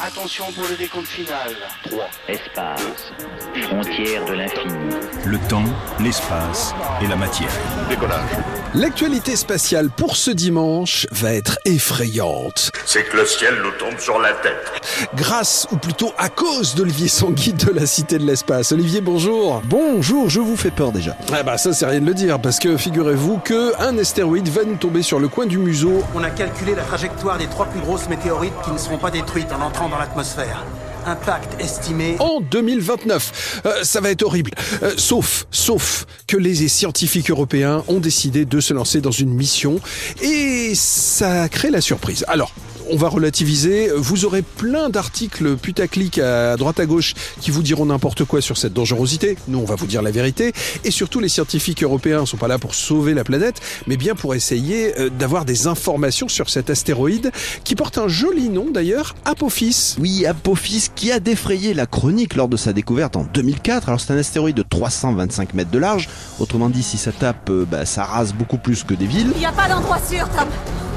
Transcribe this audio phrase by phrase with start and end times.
[0.00, 1.54] Attention pour le décompte final.
[1.84, 2.08] 3.
[2.28, 3.12] Espace.
[3.62, 4.72] Frontière de l'infini.
[5.24, 5.62] Le temps,
[6.00, 7.48] l'espace et la matière.
[7.88, 8.18] Décollage.
[8.74, 12.72] L'actualité spatiale pour ce dimanche va être effrayante.
[12.86, 15.08] C'est que le ciel nous tombe sur la tête.
[15.14, 18.72] Grâce, ou plutôt à cause d'Olivier Sanguide de la Cité de l'Espace.
[18.72, 19.62] Olivier, bonjour.
[19.66, 21.16] Bonjour, je vous fais peur déjà.
[21.32, 24.64] Ah bah ça c'est rien de le dire, parce que figurez-vous que un astéroïde va
[24.64, 26.02] nous tomber sur le coin du museau.
[26.14, 29.52] On a calculé la trajectoire des trois plus grosses météorites qui ne seront pas détruites
[29.52, 30.64] en entrant dans l'atmosphère.
[31.06, 33.62] Impact estimé en 2029.
[33.66, 34.52] Euh, ça va être horrible.
[34.82, 39.80] Euh, sauf, sauf que les scientifiques européens ont décidé de se lancer dans une mission
[40.22, 42.24] et ça crée la surprise.
[42.26, 42.52] Alors,
[42.90, 43.90] on va relativiser.
[43.96, 48.56] Vous aurez plein d'articles putaclic à droite à gauche qui vous diront n'importe quoi sur
[48.56, 49.36] cette dangerosité.
[49.48, 50.52] Nous, on va vous dire la vérité.
[50.84, 54.14] Et surtout, les scientifiques européens ne sont pas là pour sauver la planète, mais bien
[54.14, 57.30] pour essayer euh, d'avoir des informations sur cet astéroïde
[57.64, 59.96] qui porte un joli nom d'ailleurs, Apophis.
[59.98, 63.88] Oui, Apophis qui a défrayé la chronique lors de sa découverte en 2004.
[63.88, 66.08] Alors c'est un astéroïde de 325 mètres de large.
[66.38, 69.30] Autrement dit, si ça tape, euh, bah, ça rase beaucoup plus que des villes.
[69.34, 70.48] Il n'y a pas d'endroit sûr, Tom.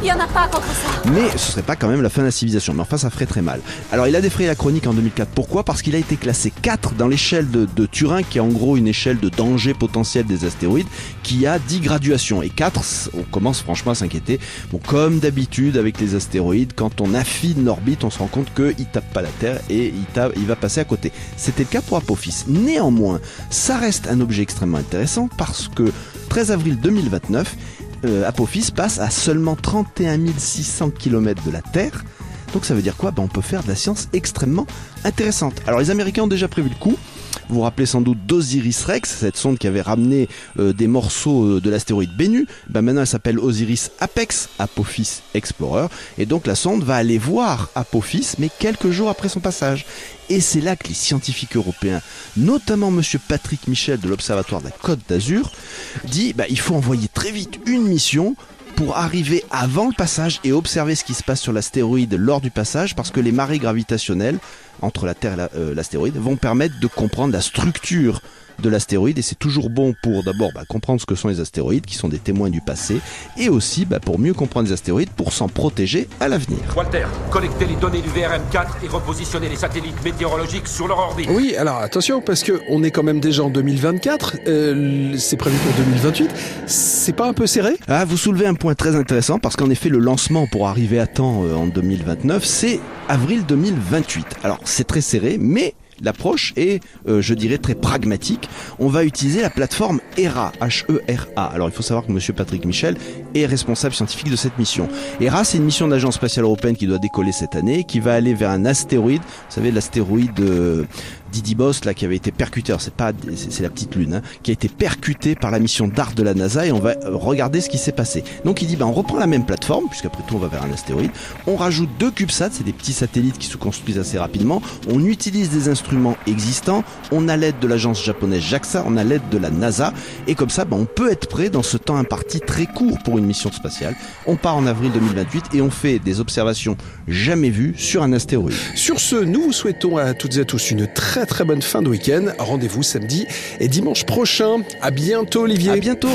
[0.02, 1.10] Il n'y en a pas contre ça.
[1.12, 2.74] Mais ce serait pas quand même la fin de la civilisation.
[2.74, 3.62] Mais enfin, ça ferait très mal.
[3.92, 5.30] Alors, il a défrayé la chronique en 2004.
[5.30, 5.64] Pourquoi?
[5.64, 8.88] Parce qu'il a été classé 4 dans l'échelle de, Turing, qui est en gros une
[8.88, 10.88] échelle de danger potentiel des astéroïdes,
[11.24, 12.44] qui a 10 graduations.
[12.44, 14.40] Et 4, on commence franchement à s'inquiéter.
[14.72, 18.86] Bon, comme d'habitude avec les astéroïdes, quand on affine l'orbite, on se rend compte qu'il
[18.86, 21.12] tape pas la Terre et il, tape, il va passer à côté.
[21.38, 22.44] C'était le cas pour Apophis.
[22.48, 25.92] Néanmoins, ça reste un objet extrêmement intéressant parce que
[26.30, 27.56] 13 avril 2029,
[28.06, 32.04] euh, Apophis passe à seulement 31 600 km de la Terre.
[32.54, 33.12] Donc ça veut dire quoi?
[33.12, 34.66] Ben, On peut faire de la science extrêmement
[35.04, 35.62] intéressante.
[35.68, 36.96] Alors les Américains ont déjà prévu le coup.
[37.50, 40.28] Vous vous rappelez sans doute d'Osiris Rex, cette sonde qui avait ramené
[40.60, 42.46] euh, des morceaux euh, de l'astéroïde Bennu.
[42.70, 45.88] Ben maintenant, elle s'appelle Osiris Apex, Apophis Explorer.
[46.18, 49.86] Et donc la sonde va aller voir Apophis, mais quelques jours après son passage.
[50.30, 52.02] Et c'est là que les scientifiques européens,
[52.36, 55.52] notamment Monsieur Patrick Michel de l'Observatoire de la Côte d'Azur,
[56.04, 58.36] dit ben, il faut envoyer très vite une mission
[58.78, 62.52] pour arriver avant le passage et observer ce qui se passe sur l'astéroïde lors du
[62.52, 64.38] passage parce que les marées gravitationnelles
[64.82, 68.22] entre la Terre et l'astéroïde vont permettre de comprendre la structure
[68.62, 71.86] de l'astéroïde et c'est toujours bon pour d'abord bah, comprendre ce que sont les astéroïdes
[71.86, 73.00] qui sont des témoins du passé
[73.38, 76.60] et aussi bah, pour mieux comprendre les astéroïdes pour s'en protéger à l'avenir.
[76.76, 81.30] Walter, collectez les données du VRM4 et repositionner les satellites météorologiques sur leur orbite.
[81.32, 85.58] Oui, alors attention parce que on est quand même déjà en 2024, euh, c'est prévu
[85.58, 86.30] pour 2028,
[86.66, 87.78] c'est pas un peu serré?
[87.88, 91.08] Ah, vous soulevez un point très intéressant parce qu'en effet le lancement pour arriver à
[91.08, 94.26] temps euh, en 2029, c'est avril 2028.
[94.44, 98.50] Alors c'est très serré mais L'approche est, euh, je dirais, très pragmatique.
[98.80, 101.46] On va utiliser la plateforme ERA, H-E-R-A.
[101.46, 102.98] Alors il faut savoir que Monsieur Patrick Michel
[103.46, 104.88] responsable scientifique de cette mission.
[105.22, 108.34] ERA, c'est une mission d'agence spatiale européenne qui doit décoller cette année, qui va aller
[108.34, 109.22] vers un astéroïde.
[109.22, 110.86] Vous savez, l'astéroïde euh,
[111.32, 112.74] Didybos, là, qui avait été percuté.
[112.80, 116.14] C'est pas, c'est la petite lune, hein, qui a été percuté par la mission DART
[116.14, 118.24] de la NASA et on va regarder ce qui s'est passé.
[118.46, 120.72] Donc il dit, ben on reprend la même plateforme, puisqu'après tout on va vers un
[120.72, 121.12] astéroïde.
[121.46, 124.62] On rajoute deux CubeSats, c'est des petits satellites qui se construisent assez rapidement.
[124.90, 126.84] On utilise des instruments existants.
[127.12, 129.94] On a l'aide de l'agence japonaise JAXA, on a l'aide de la NASA
[130.28, 133.18] et comme ça, ben, on peut être prêt dans ce temps imparti très court pour
[133.18, 133.96] une mission spatiale.
[134.26, 136.78] On part en avril 2028 et on fait des observations
[137.08, 138.58] jamais vues sur un astéroïde.
[138.76, 141.82] Sur ce, nous vous souhaitons à toutes et à tous une très très bonne fin
[141.82, 142.26] de week-end.
[142.40, 143.28] Rendez-vous samedi
[143.60, 144.64] et dimanche prochain.
[144.82, 145.72] À bientôt, Olivier.
[145.72, 146.10] À bientôt.